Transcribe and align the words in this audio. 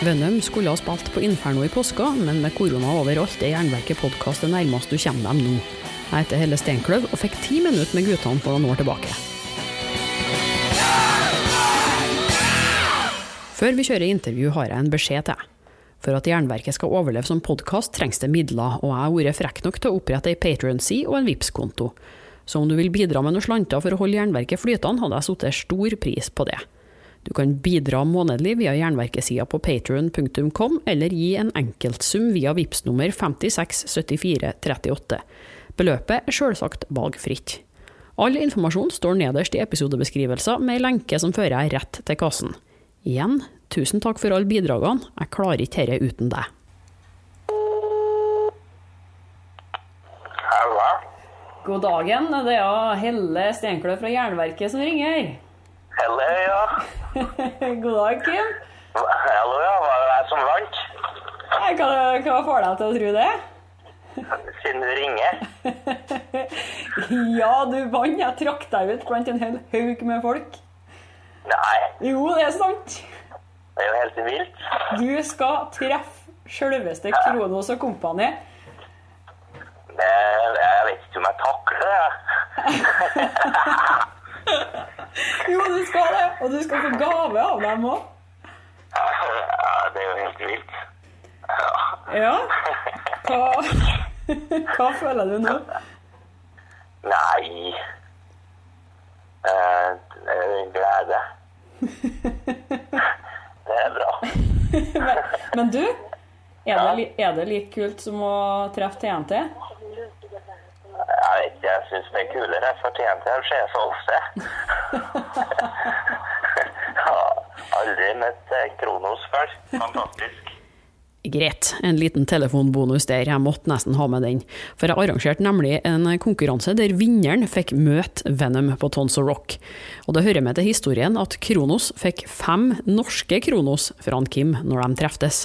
Venom 0.00 0.40
skulle 0.40 0.70
ha 0.72 0.76
spilt 0.80 1.10
på 1.12 1.20
Inferno 1.20 1.60
i 1.64 1.68
påska, 1.68 2.06
men 2.16 2.38
med 2.40 2.54
korona 2.56 2.94
overalt 3.02 3.42
er 3.44 3.50
Jernverket 3.52 3.98
podkast 4.00 4.40
det 4.40 4.48
nærmeste 4.48 4.96
du 4.96 5.02
kommer 5.02 5.28
dem 5.28 5.42
nå. 5.44 5.58
Jeg 5.60 6.24
heter 6.24 6.40
Helle 6.40 6.56
Steinkløv 6.56 7.04
og 7.10 7.20
fikk 7.20 7.36
ti 7.44 7.58
minutter 7.60 7.98
med 7.98 8.08
guttene 8.08 8.40
for 8.40 8.56
noen 8.56 8.72
år 8.72 8.80
tilbake. 8.80 9.12
Før 13.60 13.76
vi 13.76 13.88
kjører 13.90 14.06
intervju, 14.08 14.48
har 14.56 14.72
jeg 14.72 14.86
en 14.86 14.90
beskjed 14.96 15.28
til. 15.28 15.44
For 16.00 16.16
at 16.16 16.32
Jernverket 16.32 16.80
skal 16.80 16.96
overleve 16.96 17.28
som 17.28 17.44
podkast, 17.44 17.92
trengs 17.92 18.24
det 18.24 18.32
midler, 18.32 18.80
og 18.80 18.88
jeg 18.94 19.04
har 19.04 19.16
vært 19.18 19.42
frekk 19.42 19.64
nok 19.68 19.84
til 19.84 19.92
å 19.92 20.00
opprette 20.00 20.32
ei 20.32 20.40
Patron-side 20.40 21.12
og 21.12 21.20
en 21.20 21.28
Vipps-konto. 21.28 21.92
Så 22.48 22.64
om 22.64 22.72
du 22.72 22.78
vil 22.80 22.88
bidra 22.88 23.20
med 23.20 23.36
noen 23.36 23.44
slanter 23.44 23.84
for 23.84 23.92
å 23.92 24.00
holde 24.00 24.16
Jernverket 24.16 24.64
flytende, 24.64 25.04
hadde 25.04 25.20
jeg 25.20 25.28
satt 25.28 25.50
stor 25.60 26.00
pris 26.00 26.32
på 26.32 26.48
det. 26.48 26.62
Du 27.22 27.34
kan 27.36 27.52
bidra 27.60 28.00
månedlig 28.08 28.56
via 28.58 28.72
Jernverkesida 28.74 29.44
på 29.46 29.58
patron.com, 29.58 30.80
eller 30.86 31.08
gi 31.12 31.36
en 31.36 31.52
enkeltsum 31.54 32.32
via 32.32 32.52
VIPS 32.56 32.84
nummer 32.88 33.10
567438. 33.12 35.20
Beløpet 35.76 36.22
er 36.26 36.32
selvsagt 36.34 36.84
valgfritt. 36.88 37.60
All 38.20 38.36
informasjon 38.36 38.90
står 38.92 39.16
nederst 39.20 39.54
i 39.56 39.62
episodebeskrivelser 39.62 40.60
med 40.60 40.76
ei 40.76 40.82
lenke 40.82 41.18
som 41.20 41.32
fører 41.32 41.56
deg 41.56 41.72
rett 41.76 42.00
til 42.04 42.18
kassen. 42.20 42.56
Igjen, 43.08 43.40
tusen 43.72 44.02
takk 44.04 44.20
for 44.20 44.34
alle 44.36 44.48
bidragene, 44.48 45.08
jeg 45.20 45.32
klarer 45.32 45.62
ikke 45.64 45.86
dette 45.88 46.04
uten 46.04 46.32
deg. 46.32 46.44
Halla. 50.50 50.90
God 51.64 51.84
dagen, 51.84 52.28
det 52.48 52.58
er 52.58 53.00
Helle 53.00 53.46
Steinkløv 53.56 54.00
fra 54.02 54.12
Jernverket 54.12 54.72
som 54.72 54.84
ringer. 54.84 55.36
Helle, 55.98 56.26
ja. 56.42 56.62
God 57.82 57.94
dag, 57.96 58.24
Kim. 58.24 58.48
Hallo, 58.94 59.56
ja. 59.62 59.74
Var 59.84 59.96
det 60.00 60.08
jeg 60.10 60.26
som 60.30 60.40
vant? 60.48 60.74
Hva, 61.50 61.94
hva 62.24 62.38
får 62.46 62.58
deg 62.64 62.74
til 62.80 62.86
å 62.86 62.94
tro 62.98 63.10
det? 63.16 63.30
Siden 64.62 64.80
du 64.84 64.90
ringer. 64.98 65.34
Ja, 67.40 67.52
du 67.70 67.76
vant. 67.92 68.18
Jeg 68.20 68.36
trakk 68.40 68.64
deg 68.72 68.90
ut 68.96 69.04
blant 69.08 69.28
en 69.30 69.38
hel 69.40 69.56
haug 69.72 70.02
med 70.08 70.18
folk. 70.24 70.58
Nei, 71.48 71.78
Jo, 72.10 72.24
det 72.36 72.44
er 72.48 72.54
sant. 72.54 72.96
det 73.76 73.84
er 73.84 73.88
jo 73.88 74.00
helt 74.02 74.18
vilt. 74.26 74.56
Du 75.00 75.10
skal 75.26 75.54
treffe 75.74 76.18
selveste 76.50 77.12
Kronos 77.14 77.70
og 77.72 77.78
kompani. 77.82 78.28
Det, 79.94 80.10
jeg 80.58 80.86
vet 80.88 81.06
ikke 81.06 81.20
om 81.22 81.26
jeg 81.28 81.36
takler 81.44 81.80
det. 81.86 81.94
jeg. 82.00 82.10
Jo, 85.48 85.60
du 85.68 85.84
skal 85.86 86.06
det. 86.14 86.26
Og 86.40 86.50
du 86.50 86.62
skal 86.62 86.82
få 86.86 86.90
gave 86.98 87.42
av 87.42 87.62
dem 87.64 87.84
òg. 87.90 88.02
Ja, 88.94 89.06
det 89.94 90.02
er 90.02 90.08
jo 90.08 90.16
helt 90.24 90.42
vilt. 90.50 90.76
Ja. 92.14 92.34
Hva, 93.26 93.40
hva 94.76 94.90
føler 95.00 95.32
du 95.32 95.38
nå? 95.44 95.56
Nei. 97.10 97.74
Eh, 99.50 99.90
glede. 100.74 101.20
Det 103.70 103.76
er 103.78 103.92
bra. 103.94 104.08
Men, 104.94 105.18
men 105.54 105.68
du, 105.70 105.82
er 106.66 106.80
det, 106.96 107.04
er 107.18 107.36
det 107.36 107.44
like 107.46 107.70
kult 107.74 108.02
som 108.02 108.18
å 108.26 108.34
treffe 108.74 108.98
TNT? 109.04 109.44
Jeg 111.30 111.42
vet 111.44 111.56
ikke, 111.56 111.70
jeg 111.70 111.82
syns 111.90 112.08
det 112.14 112.20
er 112.22 112.30
kulere. 112.34 112.70
For 112.82 112.90
TNT 112.96 113.26
skjer 113.46 113.66
så 113.74 113.82
ofte. 113.86 114.16
Jeg 116.90 117.02
har 117.06 117.28
aldri 117.80 118.08
møtt 118.18 118.56
eh, 118.58 118.72
Kronos 118.80 119.22
før. 119.30 119.52
Fantastisk. 119.76 120.50
Greit, 121.30 121.74
en 121.84 121.98
liten 122.00 122.24
telefonbonus 122.26 123.04
der, 123.06 123.28
jeg 123.28 123.44
måtte 123.44 123.68
nesten 123.68 123.98
ha 124.00 124.06
med 124.08 124.24
den. 124.24 124.38
For 124.80 124.88
jeg 124.88 124.96
arrangerte 124.96 125.44
nemlig 125.44 125.76
en 125.84 126.08
konkurranse 126.18 126.72
der 126.78 126.96
vinneren 126.96 127.44
fikk 127.44 127.74
møte 127.76 128.24
Venom 128.40 128.72
på 128.80 128.88
Tons 128.96 129.20
of 129.20 129.28
Rock. 129.28 129.58
Og 130.08 130.16
det 130.16 130.24
hører 130.26 130.42
med 130.42 130.56
til 130.58 130.70
historien 130.70 131.20
at 131.20 131.36
Kronos 131.44 131.92
fikk 132.00 132.24
fem 132.26 132.72
norske 132.88 133.42
Kronos 133.44 133.92
fra 134.00 134.16
han 134.16 134.30
Kim 134.32 134.56
når 134.64 134.82
de 134.82 135.02
treftes. 135.04 135.44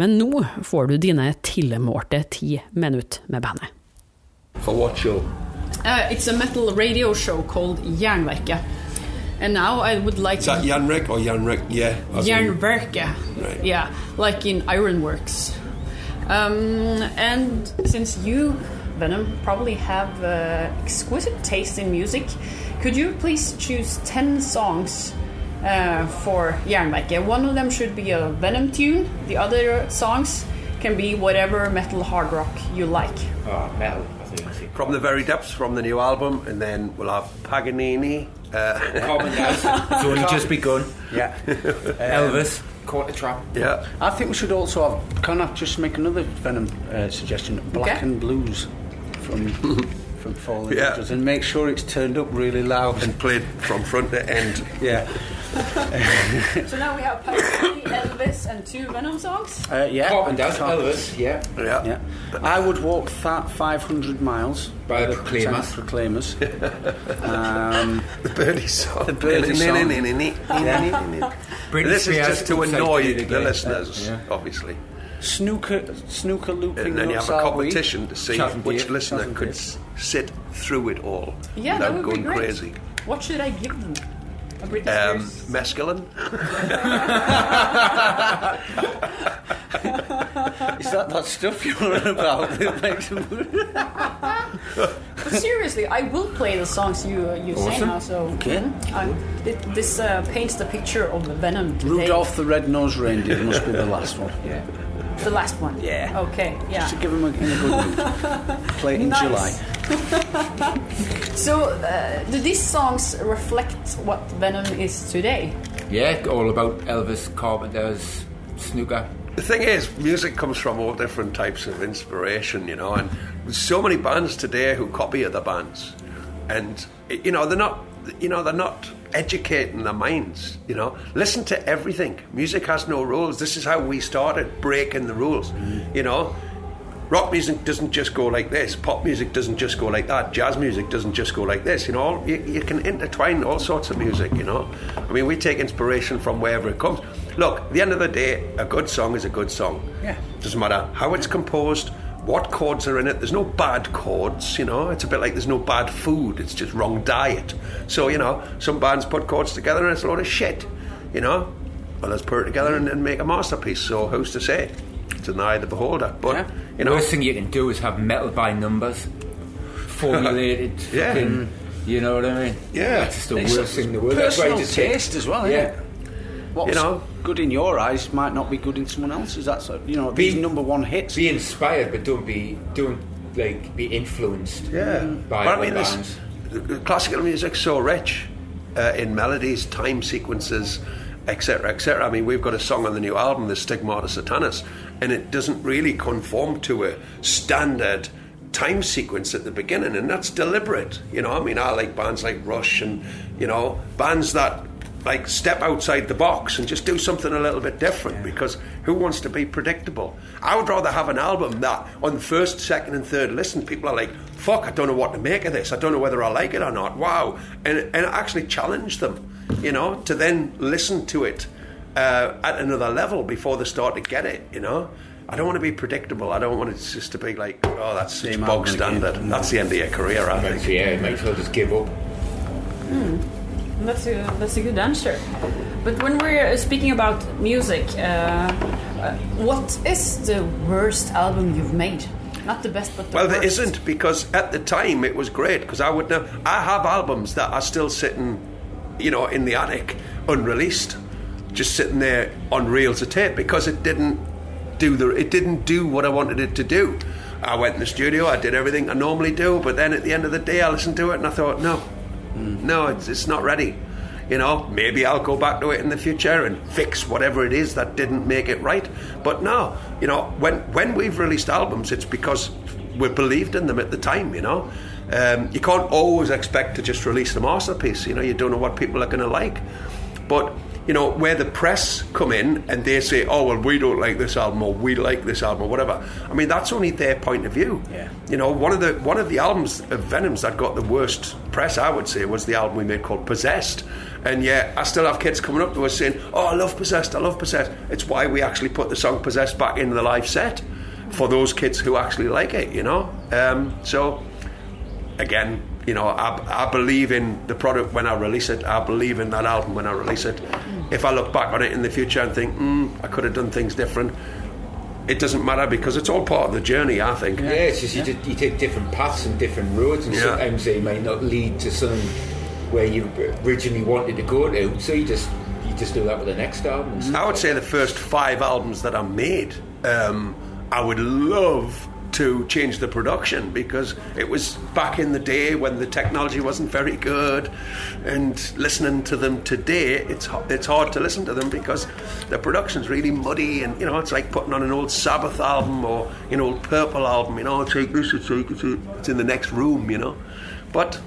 Men 0.00 0.16
nå 0.18 0.46
får 0.64 0.88
du 0.88 1.00
dine 1.02 1.34
tilmålte 1.44 2.24
ti 2.32 2.56
minutter 2.72 3.28
med 3.28 3.44
bandet. 3.44 3.77
For 4.62 4.74
what 4.74 4.96
show? 4.96 5.24
Uh, 5.84 6.08
it's 6.10 6.26
a 6.26 6.32
metal 6.32 6.72
radio 6.74 7.14
show 7.14 7.42
called 7.42 7.78
Jernverket. 7.82 8.62
And 9.40 9.54
now 9.54 9.80
I 9.80 9.98
would 9.98 10.18
like 10.18 10.40
Is 10.40 10.46
that 10.46 10.64
Janrik 10.64 11.08
or 11.08 11.18
Janrik? 11.18 11.62
Yeah. 11.68 11.96
as 12.14 12.26
in- 12.26 12.56
Jernverket. 12.58 13.14
Right. 13.40 13.64
Yeah, 13.64 13.92
like 14.16 14.44
in 14.46 14.64
ironworks. 14.68 15.56
Um, 16.26 17.02
and 17.16 17.72
since 17.86 18.18
you, 18.18 18.52
Venom, 18.98 19.38
probably 19.44 19.74
have 19.74 20.22
uh, 20.22 20.70
exquisite 20.82 21.42
taste 21.44 21.78
in 21.78 21.90
music, 21.90 22.26
could 22.82 22.96
you 22.96 23.12
please 23.20 23.56
choose 23.56 23.98
10 24.04 24.40
songs 24.40 25.14
uh, 25.64 26.06
for 26.08 26.52
Jernverket? 26.66 27.24
One 27.24 27.46
of 27.46 27.54
them 27.54 27.70
should 27.70 27.94
be 27.94 28.10
a 28.10 28.28
Venom 28.30 28.72
tune, 28.72 29.08
the 29.28 29.36
other 29.36 29.88
songs 29.88 30.44
can 30.80 30.96
be 30.96 31.14
whatever 31.14 31.70
metal 31.70 32.02
hard 32.02 32.32
rock 32.32 32.48
you 32.74 32.86
like. 32.86 33.16
Oh, 33.46 33.72
metal. 33.78 34.04
I 34.20 34.24
think. 34.24 34.46
I 34.46 34.50
think. 34.52 34.67
From 34.78 34.92
the 34.92 35.00
very 35.00 35.24
depths, 35.24 35.50
from 35.50 35.74
the 35.74 35.82
new 35.82 35.98
album, 35.98 36.46
and 36.46 36.62
then 36.62 36.96
we'll 36.96 37.08
have 37.10 37.24
Paganini. 37.42 38.28
Uh, 38.54 38.78
Carbon 39.00 39.32
It's 39.36 40.04
only 40.04 40.22
just 40.30 40.48
begun. 40.48 40.84
Yeah. 41.12 41.36
Elvis. 41.46 42.62
Quarter 42.86 43.12
Trap. 43.12 43.44
yeah. 43.56 43.84
I 44.00 44.10
think 44.10 44.28
we 44.30 44.34
should 44.36 44.52
also 44.52 44.88
have. 44.88 45.22
Can 45.22 45.40
I 45.40 45.52
just 45.54 45.80
make 45.80 45.98
another 45.98 46.22
Venom 46.22 46.68
uh, 46.92 47.10
suggestion? 47.10 47.58
Black 47.72 47.96
Okay. 47.96 48.06
and 48.06 48.20
Blues 48.20 48.68
from 49.22 49.48
from 50.22 50.34
Fallen 50.34 50.76
Yeah. 50.76 50.90
Angels, 50.90 51.10
and 51.10 51.24
make 51.24 51.42
sure 51.42 51.68
it's 51.68 51.82
turned 51.82 52.16
up 52.16 52.28
really 52.30 52.62
loud. 52.62 53.02
And 53.02 53.18
played 53.18 53.42
from 53.58 53.82
front 53.82 54.12
to 54.12 54.20
end. 54.32 54.64
yeah, 54.80 55.08
So 56.68 56.76
now 56.76 56.94
we 56.96 57.02
have 57.02 57.22
Paganini, 57.24 57.82
Elvis, 57.84 58.46
and 58.48 58.64
two 58.66 58.86
Venom 58.92 59.18
songs. 59.18 59.66
uh, 59.70 59.88
yeah. 59.90 60.08
Carbon 60.08 60.28
and 60.30 60.38
Gas. 60.38 60.58
Car- 60.58 60.70
Elvis. 60.76 61.18
Yeah. 61.18 61.42
Yeah. 61.56 61.84
Yeah, 61.84 61.98
I 62.42 62.60
would 62.60 62.78
walk 62.82 63.10
that 63.22 63.50
500 63.50 64.20
miles 64.20 64.68
By 64.86 65.02
the 65.02 65.08
with 65.08 65.18
Proclaimers. 65.18 65.72
Proclaimers. 65.74 66.34
um, 67.22 68.02
The 68.22 68.28
birdie 68.34 68.66
song. 68.66 69.06
The 69.06 69.12
birdie 69.12 69.54
song. 69.54 69.88
This 71.72 72.06
is 72.08 72.16
just 72.16 72.46
to 72.48 72.62
annoy 72.62 73.14
the 73.24 73.40
listeners, 73.40 74.06
Yeah. 74.06 74.20
obviously. 74.30 74.76
snooker, 75.20 75.82
snooker 76.08 76.52
looping. 76.52 76.86
And 76.86 76.98
then 76.98 77.10
you 77.10 77.16
have 77.16 77.28
a 77.28 77.40
competition 77.42 78.06
to 78.08 78.14
see 78.16 78.38
Shazam 78.38 78.62
which 78.64 78.82
Dave. 78.82 78.90
listener 78.90 79.24
Shazam 79.24 79.34
could 79.34 79.52
Dave. 79.52 79.76
sit 79.96 80.30
through 80.52 80.90
it 80.90 81.00
all 81.04 81.34
Yeah, 81.56 81.78
that 81.78 81.92
without 81.92 82.06
would 82.06 82.16
be 82.16 82.22
going 82.22 82.22
great. 82.22 82.38
crazy. 82.38 82.72
What 83.06 83.22
should 83.22 83.40
I 83.40 83.50
give 83.50 83.74
them? 83.80 83.94
Um, 84.62 85.20
mescaline? 85.52 86.02
Is 90.80 90.90
that 90.92 91.08
that 91.10 91.24
stuff 91.24 91.64
you're 91.64 91.94
on 91.94 92.06
about? 92.08 92.50
that 92.58 92.82
makes 92.82 93.08
But 94.74 95.32
seriously, 95.32 95.86
I 95.86 96.02
will 96.02 96.28
play 96.34 96.58
the 96.58 96.66
songs 96.66 97.04
you 97.06 97.28
uh, 97.30 97.34
you 97.34 97.54
Awesome. 97.54 97.88
now. 97.88 97.98
So 97.98 98.16
Okay. 98.34 98.58
Mhm. 98.60 98.92
I'm- 98.92 99.16
this 99.74 99.98
uh, 100.00 100.22
paints 100.32 100.54
the 100.56 100.64
picture 100.66 101.06
of 101.10 101.24
the 101.26 101.34
Venom. 101.34 101.78
today. 101.78 101.90
Rudolph 101.90 102.34
the 102.36 102.44
Red-Nosed 102.44 102.96
Reindeer 102.96 103.42
must 103.44 103.64
be 103.64 103.72
the 103.72 103.86
last 103.86 104.18
one. 104.18 104.32
Yeah. 104.44 104.60
the 105.24 105.30
last 105.30 105.58
one. 105.60 105.80
Yeah. 105.80 106.18
Okay. 106.28 106.56
Yeah. 106.70 106.80
Just 106.80 106.94
To 106.94 107.00
give 107.00 107.12
him 107.12 107.24
a, 107.24 107.28
a 107.28 107.32
good 107.32 107.60
mood. 107.62 107.96
Play 108.80 108.94
it 108.96 109.00
in 109.02 109.08
Nice. 109.08 109.22
July. 109.22 109.52
So, 111.38 111.70
uh, 111.70 112.24
do 112.32 112.40
these 112.40 112.60
songs 112.60 113.16
reflect 113.22 113.94
what 113.98 114.20
Venom 114.32 114.66
is 114.80 115.12
today? 115.12 115.54
Yeah. 115.88 116.26
All 116.28 116.50
about 116.50 116.80
Elvis, 116.80 117.32
Carpenter's, 117.36 118.26
snooker. 118.56 119.08
The 119.36 119.42
thing 119.42 119.62
is, 119.62 119.88
music 119.98 120.34
comes 120.34 120.58
from 120.58 120.80
all 120.80 120.94
different 120.94 121.34
types 121.34 121.68
of 121.68 121.80
inspiration, 121.80 122.66
you 122.66 122.74
know, 122.74 122.94
and 122.94 123.08
there's 123.44 123.56
so 123.56 123.80
many 123.80 123.96
bands 123.96 124.34
today 124.34 124.74
who 124.74 124.88
copy 124.88 125.24
other 125.24 125.40
bands, 125.40 125.94
and 126.48 126.84
you 127.08 127.30
know 127.30 127.46
they're 127.46 127.56
not, 127.56 127.84
you 128.18 128.28
know, 128.28 128.42
they're 128.42 128.52
not 128.52 128.90
educating 129.14 129.84
their 129.84 129.92
minds. 129.92 130.58
You 130.66 130.74
know, 130.74 130.98
listen 131.14 131.44
to 131.44 131.66
everything. 131.68 132.18
Music 132.32 132.66
has 132.66 132.88
no 132.88 133.04
rules. 133.04 133.38
This 133.38 133.56
is 133.56 133.64
how 133.64 133.78
we 133.78 134.00
started 134.00 134.60
breaking 134.60 135.06
the 135.06 135.14
rules. 135.14 135.52
You 135.94 136.02
know, 136.02 136.34
rock 137.10 137.32
music 137.32 137.64
doesn't 137.64 137.90
just 137.90 138.14
go 138.14 138.26
like 138.26 138.50
this. 138.50 138.76
Pop 138.76 139.04
music 139.04 139.32
doesn't 139.32 139.56
just 139.56 139.78
go 139.78 139.86
like 139.86 140.06
that. 140.08 140.32
Jazz 140.32 140.56
music 140.56 140.90
doesn't 140.90 141.14
just 141.14 141.34
go 141.34 141.42
like 141.42 141.64
this. 141.64 141.86
You 141.86 141.94
know, 141.94 142.24
you, 142.26 142.36
you 142.46 142.60
can 142.60 142.84
intertwine 142.86 143.44
all 143.44 143.58
sorts 143.58 143.90
of 143.90 143.98
music. 143.98 144.32
You 144.34 144.44
know, 144.44 144.70
I 144.96 145.12
mean, 145.12 145.26
we 145.26 145.36
take 145.36 145.58
inspiration 145.58 146.18
from 146.18 146.40
wherever 146.40 146.68
it 146.68 146.78
comes. 146.78 147.00
Look, 147.36 147.60
at 147.60 147.72
the 147.72 147.80
end 147.80 147.92
of 147.92 147.98
the 147.98 148.08
day, 148.08 148.52
a 148.58 148.64
good 148.64 148.88
song 148.88 149.14
is 149.16 149.24
a 149.24 149.28
good 149.30 149.50
song. 149.50 149.88
Yeah. 150.02 150.18
Doesn't 150.40 150.58
matter 150.58 150.88
how 150.92 151.14
it's 151.14 151.26
composed, 151.26 151.90
what 152.24 152.50
chords 152.50 152.86
are 152.86 152.98
in 152.98 153.06
it. 153.06 153.14
There's 153.20 153.32
no 153.32 153.44
bad 153.44 153.90
chords, 153.92 154.58
you 154.58 154.64
know. 154.64 154.90
It's 154.90 155.04
a 155.04 155.06
bit 155.06 155.20
like 155.20 155.32
there's 155.32 155.46
no 155.46 155.58
bad 155.58 155.88
food. 155.88 156.40
It's 156.40 156.52
just 156.54 156.74
wrong 156.74 157.02
diet. 157.04 157.54
So, 157.86 158.08
you 158.08 158.18
know, 158.18 158.42
some 158.58 158.78
bands 158.80 159.06
put 159.06 159.26
chords 159.26 159.52
together 159.54 159.84
and 159.84 159.92
it's 159.92 160.02
a 160.02 160.08
load 160.08 160.20
of 160.20 160.26
shit, 160.26 160.66
you 161.14 161.20
know. 161.20 161.52
Well, 162.02 162.10
let's 162.10 162.22
put 162.22 162.42
it 162.42 162.44
together 162.44 162.74
and, 162.76 162.86
and 162.88 163.02
make 163.02 163.18
a 163.18 163.24
masterpiece. 163.24 163.80
So, 163.80 164.08
who's 164.08 164.32
to 164.32 164.40
say? 164.40 164.70
It's 165.12 165.28
an 165.28 165.40
eye 165.40 165.54
of 165.56 165.62
the 165.62 165.66
beholder. 165.66 166.14
But, 166.20 166.34
Yeah. 166.36 166.50
You 166.78 166.84
The 166.84 166.90
know, 166.90 166.96
worst 166.96 167.10
thing 167.10 167.22
you 167.22 167.34
can 167.34 167.50
do 167.50 167.68
is 167.70 167.78
have 167.80 167.98
metal 167.98 168.28
by 168.30 168.52
numbers, 168.52 169.06
formulated. 169.86 170.72
Yeah. 170.92 171.14
fucking- 171.14 171.48
you 171.86 172.02
know 172.02 172.16
what 172.16 172.26
I 172.26 172.44
mean? 172.44 172.56
Yeah. 172.74 172.98
That's 173.00 173.14
just 173.16 173.28
the 173.30 173.36
It's 173.38 173.56
worst 173.56 173.74
thing 173.74 173.84
in 173.86 173.92
the 173.94 174.00
world. 174.00 174.16
That's 174.18 174.36
why 174.36 174.44
I 174.44 174.50
Personal 174.50 174.90
taste 174.90 175.14
as 175.14 175.26
well, 175.26 175.48
Yeah. 175.50 175.72
What's 176.54 176.68
You 176.68 176.74
know? 176.74 177.02
good 177.22 177.38
in 177.40 177.50
your 177.50 177.78
eyes 177.78 178.12
might 178.12 178.34
not 178.34 178.50
be 178.50 178.56
good 178.58 178.76
in 178.78 178.86
someone 178.86 179.12
else's. 179.12 179.44
That's 179.46 179.68
a, 179.70 179.80
you 179.86 179.96
know 179.96 180.10
these 180.10 180.34
Be- 180.34 180.40
number 180.40 180.60
one 180.60 180.82
hits. 180.82 181.14
Be 181.16 181.28
inspired, 181.28 181.92
but 181.92 182.04
don't 182.04 182.26
be 182.26 182.58
don't 182.74 182.98
like 183.36 183.74
be 183.76 183.86
influenced. 183.86 184.64
Yeah, 184.64 185.04
by 185.28 185.44
but 185.44 185.58
I 185.58 185.60
mean, 185.62 185.74
this, 185.74 185.92
bands. 185.94 186.16
the- 186.50 186.58
the 186.60 186.78
classical 186.80 187.22
music's 187.22 187.60
so 187.60 187.78
rich 187.78 188.26
uh, 188.76 188.92
in 188.96 189.14
melodies, 189.14 189.66
time 189.66 190.02
sequences, 190.02 190.80
etc., 191.28 191.70
etc. 191.70 192.04
I 192.06 192.10
mean, 192.10 192.26
we've 192.26 192.42
got 192.42 192.54
a 192.54 192.58
song 192.60 192.86
on 192.86 192.94
the 192.94 193.00
new 193.00 193.16
album, 193.16 193.46
"The 193.48 193.54
Stigmata 193.56 194.08
Satanas," 194.08 194.62
and 195.00 195.12
it 195.12 195.30
doesn't 195.30 195.62
really 195.62 195.94
conform 195.94 196.60
to 196.60 196.84
a 196.84 196.96
standard 197.22 198.08
time 198.52 198.82
sequence 198.82 199.34
at 199.34 199.44
the 199.44 199.50
beginning, 199.50 199.96
and 199.96 200.08
that's 200.08 200.30
deliberate. 200.30 201.00
You 201.12 201.22
know, 201.22 201.32
I 201.32 201.40
mean, 201.40 201.58
I 201.58 201.70
like 201.70 201.94
bands 201.94 202.22
like 202.22 202.44
Rush, 202.44 202.80
and 202.80 203.04
you 203.38 203.46
know, 203.46 203.80
bands 203.96 204.32
that 204.32 204.64
like 205.04 205.28
step 205.28 205.60
outside 205.60 206.08
the 206.08 206.14
box 206.14 206.58
and 206.58 206.66
just 206.66 206.84
do 206.84 206.98
something 206.98 207.32
a 207.32 207.38
little 207.38 207.60
bit 207.60 207.78
different 207.78 208.22
because 208.22 208.58
who 208.82 208.94
wants 208.94 209.20
to 209.20 209.30
be 209.30 209.46
predictable? 209.46 210.16
I 210.42 210.56
would 210.56 210.68
rather 210.68 210.90
have 210.90 211.08
an 211.08 211.18
album 211.18 211.60
that 211.60 211.86
on 212.02 212.14
the 212.14 212.20
first, 212.20 212.60
second, 212.60 212.94
and 212.94 213.06
third 213.06 213.32
listen, 213.32 213.64
people 213.64 213.88
are 213.88 213.96
like, 213.96 214.12
fuck, 214.36 214.64
I 214.64 214.70
don't 214.70 214.88
know 214.88 214.94
what 214.94 215.12
to 215.12 215.18
make 215.18 215.44
of 215.44 215.52
this. 215.52 215.72
I 215.72 215.76
don't 215.76 215.92
know 215.92 215.98
whether 215.98 216.22
I 216.22 216.28
like 216.30 216.54
it 216.54 216.62
or 216.62 216.72
not. 216.72 216.96
Wow. 216.96 217.38
And, 217.64 217.78
and 217.78 218.06
actually 218.06 218.48
challenge 218.48 218.98
them, 218.98 219.32
you 219.62 219.72
know, 219.72 220.00
to 220.02 220.14
then 220.14 220.54
listen 220.58 221.06
to 221.06 221.24
it 221.24 221.46
uh, 221.98 222.34
at 222.48 222.54
another 222.60 222.90
level 222.90 223.22
before 223.22 223.56
they 223.56 223.64
start 223.64 223.94
to 223.96 224.00
get 224.00 224.24
it, 224.26 224.40
you 224.52 224.60
know. 224.60 224.88
I 225.30 225.36
don't 225.36 225.46
want 225.46 225.56
to 225.56 225.60
be 225.70 225.72
predictable. 225.72 226.32
I 226.32 226.38
don't 226.38 226.56
want 226.58 226.70
it 226.70 226.78
just 226.78 227.12
to 227.12 227.18
be 227.18 227.34
like, 227.34 227.58
oh, 227.66 227.94
that's 227.94 228.14
such 228.14 228.30
Same 228.32 228.40
bog 228.40 228.50
album 228.50 228.62
again. 228.62 228.76
standard. 229.00 229.30
That's 229.30 229.50
the 229.50 229.58
end 229.58 229.68
of 229.72 229.76
your 229.76 229.88
career, 229.88 230.22
I 230.30 230.40
Might- 230.42 230.60
think. 230.60 230.68
yeah, 230.68 231.00
might 231.02 231.12
as 231.12 231.22
well 231.22 231.34
just 231.34 231.52
give 231.52 231.72
up. 231.72 231.88
That's 233.82 234.06
a, 234.06 234.14
that's 234.38 234.56
a 234.56 234.62
good 234.62 234.78
answer. 234.78 235.18
But 235.84 236.02
when 236.02 236.18
we're 236.18 236.46
uh, 236.46 236.56
speaking 236.56 236.90
about 236.90 237.22
music, 237.40 237.84
uh, 237.96 238.00
uh, 238.00 239.14
what 239.36 239.78
is 239.86 240.26
the 240.26 240.44
worst 240.66 241.12
album 241.12 241.54
you've 241.54 241.72
made? 241.74 242.04
Not 242.44 242.62
the 242.62 242.68
best, 242.70 242.96
but 242.96 243.10
the 243.10 243.14
Well, 243.16 243.28
there 243.28 243.40
worst. 243.42 243.58
isn't 243.60 243.84
because 243.84 244.26
at 244.32 244.50
the 244.52 244.58
time 244.58 245.04
it 245.04 245.14
was 245.14 245.30
great 245.30 245.60
because 245.60 245.80
I 245.80 245.90
would 245.90 246.08
know. 246.10 246.26
I 246.44 246.62
have 246.62 246.84
albums 246.86 247.34
that 247.34 247.50
are 247.52 247.60
still 247.60 247.88
sitting, 247.90 248.40
you 248.98 249.10
know, 249.10 249.26
in 249.26 249.44
the 249.44 249.54
attic, 249.54 249.96
unreleased, 250.28 250.96
just 251.58 251.74
sitting 251.74 251.98
there 251.98 252.30
on 252.52 252.68
reels 252.68 253.02
of 253.02 253.10
tape 253.10 253.34
because 253.34 253.66
it 253.66 253.82
didn't 253.82 254.16
do 254.78 254.96
the. 254.96 255.10
It 255.10 255.30
didn't 255.30 255.64
do 255.64 255.88
what 255.88 256.04
I 256.04 256.08
wanted 256.08 256.38
it 256.38 256.54
to 256.54 256.64
do. 256.64 256.98
I 257.42 257.56
went 257.56 257.74
in 257.74 257.80
the 257.80 257.86
studio, 257.86 258.26
I 258.26 258.36
did 258.36 258.54
everything 258.54 258.88
I 258.88 258.94
normally 258.94 259.32
do, 259.32 259.60
but 259.60 259.74
then 259.76 259.92
at 259.92 260.04
the 260.04 260.12
end 260.12 260.24
of 260.24 260.30
the 260.30 260.38
day, 260.38 260.60
I 260.60 260.70
listened 260.70 260.96
to 260.96 261.10
it 261.10 261.16
and 261.16 261.26
I 261.26 261.30
thought, 261.30 261.60
no, 261.60 261.82
no, 262.34 262.86
it's, 262.86 263.08
it's 263.08 263.26
not 263.26 263.42
ready. 263.42 263.76
You 264.30 264.38
know, 264.38 264.68
maybe 264.68 265.04
I'll 265.04 265.22
go 265.22 265.36
back 265.36 265.60
to 265.60 265.70
it 265.70 265.80
in 265.80 265.88
the 265.88 265.96
future 265.96 266.44
and 266.44 266.60
fix 266.70 267.08
whatever 267.08 267.44
it 267.44 267.52
is 267.52 267.74
that 267.74 267.96
didn't 267.96 268.26
make 268.26 268.48
it 268.48 268.60
right. 268.60 268.88
But 269.24 269.42
no, 269.42 269.76
you 270.00 270.06
know, 270.06 270.34
when 270.38 270.60
when 270.72 270.94
we've 270.94 271.18
released 271.18 271.48
albums, 271.48 271.90
it's 271.90 272.04
because 272.04 272.50
we 272.98 273.08
believed 273.08 273.54
in 273.54 273.66
them 273.66 273.78
at 273.80 273.90
the 273.90 273.96
time. 273.96 274.34
You 274.34 274.42
know, 274.42 274.70
um, 275.12 275.50
you 275.50 275.60
can't 275.60 275.90
always 275.90 276.30
expect 276.30 276.76
to 276.76 276.82
just 276.82 277.06
release 277.06 277.34
a 277.36 277.40
masterpiece. 277.40 278.06
You 278.06 278.14
know, 278.14 278.22
you 278.22 278.34
don't 278.34 278.50
know 278.50 278.58
what 278.58 278.76
people 278.76 279.02
are 279.02 279.06
going 279.06 279.20
to 279.20 279.26
like. 279.26 279.60
But 280.28 280.52
you 280.88 280.94
know, 280.94 281.10
where 281.10 281.34
the 281.34 281.44
press 281.44 282.02
come 282.14 282.32
in 282.32 282.64
and 282.66 282.82
they 282.82 283.00
say, 283.02 283.26
"Oh 283.26 283.44
well, 283.44 283.58
we 283.58 283.78
don't 283.78 284.00
like 284.00 284.16
this 284.16 284.38
album," 284.38 284.62
or 284.62 284.72
"We 284.72 284.94
like 284.94 285.26
this 285.26 285.42
album," 285.42 285.64
or 285.64 285.68
whatever. 285.68 286.02
I 286.30 286.32
mean, 286.32 286.48
that's 286.48 286.72
only 286.72 286.90
their 286.90 287.16
point 287.16 287.44
of 287.44 287.52
view. 287.52 287.82
Yeah. 287.92 288.08
You 288.30 288.38
know, 288.38 288.50
one 288.50 288.72
of 288.72 288.80
the 288.80 288.94
one 288.94 289.18
of 289.18 289.28
the 289.28 289.38
albums 289.38 289.80
of 289.80 290.00
Venom's 290.04 290.40
that 290.42 290.56
got 290.56 290.76
the 290.76 290.82
worst 290.82 291.36
press, 291.52 291.76
I 291.76 291.90
would 291.90 292.08
say, 292.08 292.24
was 292.24 292.46
the 292.46 292.54
album 292.54 292.78
we 292.78 292.84
made 292.84 293.02
called 293.02 293.26
Possessed. 293.26 293.84
And 294.24 294.42
yet, 294.42 294.76
I 294.78 294.82
still 294.84 295.04
have 295.04 295.20
kids 295.20 295.40
coming 295.40 295.60
up 295.60 295.74
to 295.74 295.84
us 295.84 295.94
saying, 295.94 296.18
"Oh, 296.32 296.46
I 296.46 296.54
love 296.54 296.74
Possessed. 296.78 297.14
I 297.14 297.18
love 297.18 297.38
Possessed." 297.38 297.70
It's 297.90 298.08
why 298.08 298.26
we 298.26 298.40
actually 298.40 298.70
put 298.70 298.88
the 298.88 298.96
song 298.96 299.20
Possessed 299.20 299.58
back 299.58 299.76
into 299.76 299.94
the 299.94 300.02
live 300.02 300.26
set 300.26 300.62
for 301.10 301.28
those 301.28 301.52
kids 301.52 301.78
who 301.78 301.98
actually 301.98 302.28
like 302.28 302.54
it. 302.54 302.72
You 302.72 302.82
know, 302.82 303.10
um, 303.30 303.78
so 303.82 304.22
again, 305.18 305.60
you 305.88 305.94
know, 305.94 306.06
I, 306.06 306.66
I 306.66 306.70
believe 306.70 307.10
in 307.12 307.46
the 307.46 307.54
product 307.54 307.94
when 307.94 308.06
I 308.06 308.14
release 308.14 308.50
it. 308.50 308.62
I 308.62 308.84
believe 308.84 309.20
in 309.20 309.30
that 309.30 309.46
album 309.46 309.74
when 309.74 309.86
I 309.86 309.92
release 309.92 310.26
it. 310.26 310.38
If 310.90 311.06
I 311.06 311.12
look 311.14 311.32
back 311.32 311.54
on 311.54 311.62
it 311.62 311.72
in 311.72 311.80
the 311.80 311.88
future 311.88 312.20
and 312.20 312.30
think, 312.34 312.54
mm, 312.56 312.92
I 313.02 313.08
could 313.08 313.24
have 313.24 313.32
done 313.32 313.50
things 313.50 313.74
different, 313.74 314.14
it 315.08 315.18
doesn't 315.18 315.42
matter 315.42 315.66
because 315.66 315.96
it's 315.96 316.10
all 316.10 316.26
part 316.26 316.48
of 316.48 316.52
the 316.52 316.60
journey. 316.60 317.00
I 317.00 317.14
think. 317.14 317.40
Yeah, 317.40 317.52
it's 317.52 317.80
just 317.80 317.96
you, 317.96 318.02
just 318.04 318.28
you 318.28 318.34
take 318.34 318.58
different 318.58 318.92
paths 318.92 319.24
and 319.24 319.38
different 319.38 319.76
roads, 319.78 320.04
and 320.04 320.14
Yeah. 320.14 320.20
sometimes 320.20 320.66
they 320.66 320.78
might 320.78 321.02
not 321.02 321.24
lead 321.24 321.58
to 321.60 321.70
something 321.70 322.06
where 322.70 322.84
you 322.84 323.10
originally 323.44 323.82
wanted 323.82 324.16
to 324.16 324.22
go 324.22 324.50
to. 324.50 324.78
So 324.78 324.92
you 324.92 325.06
just 325.06 325.30
you 325.66 325.74
just 325.74 325.94
do 325.94 326.04
that 326.04 326.18
with 326.18 326.26
the 326.28 326.34
next 326.34 326.66
album. 326.66 327.00
I 327.16 327.26
would 327.26 327.38
say 327.38 327.54
the 327.54 327.62
first 327.62 327.96
five 327.96 328.42
albums 328.42 328.82
that 328.82 328.94
I 328.94 329.00
made, 329.00 329.54
um, 329.84 330.34
I 330.70 330.82
would 330.82 330.98
love 330.98 331.87
to 332.12 332.46
change 332.46 332.78
the 332.78 332.88
production 332.88 333.50
because 333.50 333.94
it 334.16 334.28
was 334.28 334.54
back 334.74 334.98
in 334.98 335.12
the 335.12 335.18
day 335.18 335.54
when 335.54 335.78
the 335.78 335.86
technology 335.86 336.40
wasn't 336.40 336.70
very 336.70 336.96
good, 336.96 337.50
and 338.04 338.52
listening 338.56 339.02
to 339.04 339.16
them 339.16 339.42
today, 339.44 339.96
it's 340.06 340.28
it's 340.48 340.66
hard 340.66 340.92
to 340.92 341.00
listen 341.00 341.24
to 341.26 341.34
them 341.34 341.50
because 341.50 341.86
the 342.28 342.38
production's 342.38 342.88
really 342.88 343.10
muddy, 343.10 343.62
and 343.62 343.78
you 343.80 343.86
know 343.86 343.98
it's 343.98 344.12
like 344.12 344.30
putting 344.32 344.52
on 344.52 344.62
an 344.62 344.72
old 344.72 344.90
Sabbath 344.90 345.40
album 345.40 345.84
or 345.84 346.10
an 346.30 346.40
old 346.40 346.62
Purple 346.62 347.06
album. 347.06 347.38
You 347.38 347.44
know, 347.44 347.64
take 347.64 347.92
this, 347.92 348.12
it's 348.12 348.30
like 348.30 348.50
it's, 348.50 348.64
it's 348.64 349.08
in 349.08 349.16
the 349.16 349.24
next 349.24 349.52
room. 349.52 349.90
You 349.90 349.98
know, 349.98 350.16
but. 350.72 351.00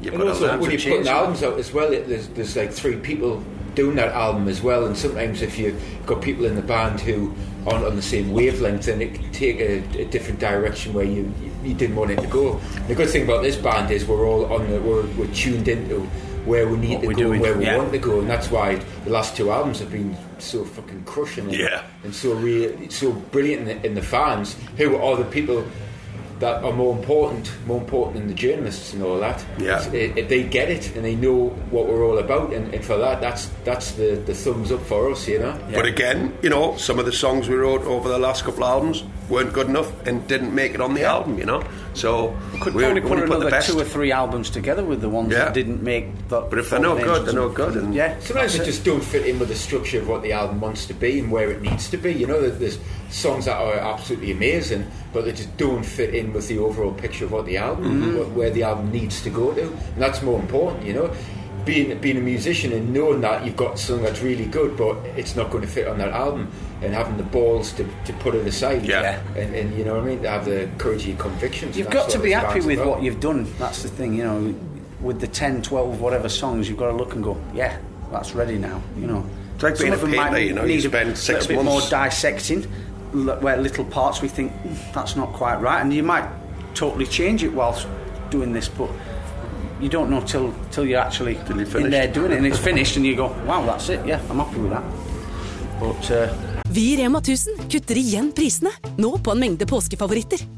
You've 0.00 0.14
And 0.14 0.22
got 0.22 0.28
also, 0.28 0.58
when 0.60 0.70
you're 0.70 0.78
putting 0.78 1.08
albums 1.08 1.42
out 1.42 1.58
as 1.58 1.72
well, 1.72 1.92
it, 1.92 2.06
there's, 2.06 2.28
there's 2.28 2.54
like 2.54 2.70
three 2.70 2.94
people 2.94 3.42
doing 3.74 3.96
that 3.96 4.12
album 4.12 4.46
as 4.48 4.62
well. 4.62 4.86
And 4.86 4.96
sometimes 4.96 5.42
if 5.42 5.58
you've 5.58 5.80
got 6.06 6.22
people 6.22 6.44
in 6.44 6.54
the 6.54 6.62
band 6.62 7.00
who 7.00 7.34
aren't 7.68 7.84
on 7.84 7.96
the 7.96 8.02
same 8.02 8.32
wavelength, 8.32 8.88
and 8.88 9.02
it 9.02 9.14
can 9.14 9.30
take 9.32 9.58
a, 9.60 9.78
a 10.00 10.04
different 10.06 10.40
direction 10.40 10.92
where 10.94 11.04
you, 11.04 11.32
you, 11.42 11.50
you 11.64 11.74
didn't 11.74 11.96
want 11.96 12.10
it 12.10 12.20
to 12.20 12.26
go. 12.26 12.60
The 12.88 12.94
good 12.94 13.10
thing 13.10 13.24
about 13.24 13.42
this 13.42 13.56
band 13.56 13.90
is 13.90 14.04
we're 14.06 14.26
all 14.26 14.52
on 14.52 14.68
the, 14.70 14.80
we're, 14.80 15.06
we're 15.16 15.32
tuned 15.34 15.68
into 15.68 16.00
where 16.44 16.66
we 16.68 16.78
need 16.78 16.94
What 16.96 17.00
to 17.02 17.06
go, 17.08 17.12
doing, 17.14 17.40
where 17.40 17.56
we 17.58 17.64
yeah. 17.66 17.76
want 17.76 17.92
to 17.92 17.98
go, 17.98 18.20
and 18.20 18.28
that's 18.30 18.50
why 18.50 18.76
the 19.04 19.10
last 19.10 19.36
two 19.36 19.50
albums 19.50 19.80
have 19.80 19.90
been 19.92 20.16
so 20.38 20.64
fucking 20.64 21.04
crushing 21.04 21.44
and, 21.44 21.54
Yeah. 21.54 21.82
and 22.04 22.14
so 22.14 22.32
real, 22.34 22.74
so 22.90 23.12
brilliant 23.12 23.68
in 23.68 23.80
the, 23.82 23.86
in 23.88 23.94
the 23.94 24.02
fans 24.02 24.56
who 24.78 24.96
are 24.96 25.16
the 25.16 25.24
people 25.24 25.64
that 26.40 26.62
are 26.62 26.72
more 26.72 26.96
important, 26.96 27.50
more 27.66 27.78
important 27.78 28.16
than 28.16 28.28
the 28.28 28.34
journalists 28.34 28.92
and 28.92 29.02
all 29.02 29.18
that. 29.18 29.44
Yeah. 29.58 29.78
It's- 29.80 29.88
eh, 29.92 29.96
it- 29.96 30.18
it- 30.18 30.28
they 30.28 30.42
get 30.44 30.70
it 30.70 30.94
and 30.94 31.04
they 31.04 31.16
know 31.16 31.48
what 31.70 31.86
we're 31.86 32.04
all 32.04 32.18
about, 32.18 32.52
and, 32.52 32.72
and 32.72 32.84
for 32.84 32.96
that, 32.98 33.20
that's 33.20 33.50
that's 33.64 33.92
the, 33.92 34.22
the 34.26 34.34
thumbs 34.34 34.70
up 34.70 34.80
for 34.86 35.10
us, 35.10 35.26
you 35.26 35.38
know. 35.40 35.58
But 35.74 35.86
again, 35.86 36.32
you 36.42 36.50
know, 36.50 36.76
some 36.76 36.98
of 36.98 37.06
the 37.06 37.12
songs 37.12 37.48
we 37.48 37.56
wrote 37.56 37.82
over 37.82 38.08
the 38.08 38.18
last 38.18 38.44
couple 38.44 38.62
of 38.64 38.70
albums 38.70 39.02
weren't 39.28 39.52
good 39.52 39.66
enough 39.68 39.90
and 40.06 40.26
didn't 40.26 40.54
make 40.54 40.72
it 40.74 40.80
on 40.80 40.94
the 40.94 41.04
album, 41.04 41.38
you 41.38 41.44
know. 41.44 41.62
So 41.94 42.34
Could 42.60 42.74
we 42.74 42.82
probably 42.84 43.00
we 43.02 43.08
put 43.08 43.18
the 43.40 43.46
another 43.48 43.60
two 43.60 43.78
or 43.78 43.84
three 43.84 44.12
albums 44.12 44.48
together 44.48 44.84
with 44.84 45.00
the 45.00 45.08
ones 45.08 45.32
Yeah. 45.32 45.46
that 45.46 45.54
didn't 45.54 45.82
make 45.82 46.06
that. 46.28 46.48
But 46.50 46.58
if 46.60 46.70
they're 46.70 46.78
no 46.80 46.96
good, 46.96 47.26
they're 47.26 47.34
no 47.34 47.48
good, 47.48 47.74
and- 47.76 47.94
yeah, 47.94 48.14
Sometimes 48.20 48.54
it 48.54 48.64
just 48.64 48.84
don't 48.84 49.02
fit 49.02 49.26
in 49.26 49.38
with 49.38 49.48
the 49.48 49.54
structure 49.56 49.98
of 49.98 50.08
what 50.08 50.22
the 50.22 50.32
album 50.32 50.60
wants 50.60 50.86
to 50.86 50.94
be 50.94 51.18
and 51.18 51.30
where 51.30 51.50
it 51.50 51.60
needs 51.60 51.90
to 51.90 51.96
be. 51.96 52.12
You 52.12 52.26
know, 52.26 52.40
there's 52.48 52.78
songs 53.10 53.46
that 53.46 53.56
are 53.56 53.74
absolutely 53.74 54.30
amazing, 54.30 54.86
but 55.12 55.24
they 55.24 55.32
just 55.32 55.56
don't 55.56 55.84
fit 55.84 56.14
in 56.14 56.32
with 56.32 56.48
the 56.48 56.58
overall 56.58 56.92
picture 56.92 57.24
of 57.24 57.32
what 57.32 57.46
the 57.46 57.56
album, 57.56 58.00
mm-hmm. 58.02 58.18
what, 58.18 58.30
where 58.30 58.50
the 58.50 58.62
album 58.62 58.90
needs 58.92 59.22
to 59.22 59.30
go 59.30 59.52
to, 59.54 59.62
and 59.62 59.96
that's 60.02 60.22
more 60.22 60.38
important. 60.38 60.84
You 60.84 60.94
know, 60.94 61.14
being 61.64 61.98
being 62.00 62.16
a 62.16 62.20
musician 62.20 62.72
and 62.72 62.92
knowing 62.92 63.20
that 63.22 63.44
you've 63.44 63.56
got 63.56 63.78
something 63.78 64.04
that's 64.04 64.22
really 64.22 64.46
good, 64.46 64.76
but 64.76 64.96
it's 65.16 65.36
not 65.36 65.50
going 65.50 65.62
to 65.62 65.68
fit 65.68 65.86
on 65.86 65.98
that 65.98 66.10
album, 66.10 66.50
and 66.82 66.94
having 66.94 67.16
the 67.16 67.22
balls 67.24 67.72
to, 67.72 67.84
to 68.04 68.12
put 68.14 68.34
it 68.34 68.46
aside. 68.46 68.84
Yeah. 68.86 69.20
and, 69.36 69.54
and 69.54 69.76
you 69.76 69.84
know 69.84 69.94
what 69.94 70.04
I 70.04 70.06
mean, 70.06 70.22
to 70.22 70.30
have 70.30 70.44
the 70.44 70.68
courage 70.78 71.02
of 71.02 71.08
your 71.08 71.18
convictions. 71.18 71.76
You've 71.76 71.90
got 71.90 72.10
to 72.10 72.18
be 72.18 72.32
happy 72.32 72.60
with 72.60 72.78
about. 72.78 72.88
what 72.88 73.02
you've 73.02 73.20
done. 73.20 73.46
That's 73.58 73.82
the 73.82 73.88
thing, 73.88 74.14
you 74.14 74.24
know. 74.24 74.54
With 75.00 75.20
the 75.20 75.28
10, 75.28 75.62
12, 75.62 76.00
whatever 76.00 76.28
songs, 76.28 76.68
you've 76.68 76.78
got 76.78 76.90
to 76.90 76.96
look 76.96 77.14
and 77.14 77.22
go, 77.22 77.40
yeah, 77.54 77.78
that's 78.10 78.34
ready 78.34 78.58
now. 78.58 78.82
You 78.96 79.06
know, 79.06 79.26
It's 79.54 79.62
like 79.62 79.78
being 79.78 79.92
Some 79.92 79.92
a 79.92 79.94
of 79.94 80.00
them 80.00 80.10
painter, 80.10 80.30
might 80.32 80.38
you 80.38 80.52
know, 80.54 80.62
you 80.62 80.74
need 80.74 80.82
spend 80.82 81.10
a 81.10 81.16
six 81.16 81.42
little 81.42 81.56
bit 81.56 81.64
more 81.64 81.74
months- 81.74 81.90
dissecting, 81.90 82.64
l- 82.64 82.70
where 83.12 83.56
little 83.56 83.84
parts 83.84 84.22
we 84.22 84.28
think 84.28 84.52
"Mm, 84.52 84.76
that's 84.92 85.16
not 85.16 85.32
quite 85.32 85.60
right, 85.60 85.80
and 85.82 85.92
you 85.92 86.02
might 86.02 86.24
totally 86.74 87.06
change 87.06 87.42
it 87.44 87.52
whilst 87.54 87.86
doing 88.30 88.52
this, 88.54 88.68
but 88.68 88.88
you 89.80 89.88
don't 89.88 90.10
know 90.10 90.20
till 90.20 90.52
till 90.70 90.84
you're 90.84 91.06
actually 91.06 91.38
you're 91.48 91.80
in 91.80 91.90
there 91.90 92.12
doing 92.12 92.32
it, 92.32 92.38
and 92.38 92.46
it's 92.46 92.58
finished, 92.70 92.96
and 92.96 93.06
you 93.06 93.16
go, 93.16 93.26
wow, 93.46 93.64
that's 93.66 93.88
it. 93.88 94.00
Yeah, 94.06 94.20
I'm 94.30 94.38
happy 94.38 94.60
with 94.60 94.70
that. 94.70 94.82
But 95.80 96.10
uh, 96.10 96.28
Vi 96.70 96.92
i 96.92 96.96
Rema 96.96 97.18
1000 97.18 97.70
kutter 97.70 97.96
igjen 97.96 98.32
prisene, 98.32 98.70
nå 98.96 99.18
på 99.18 99.30
en 99.32 99.38
mengde 99.40 99.66
påskefavoritter. 99.66 100.57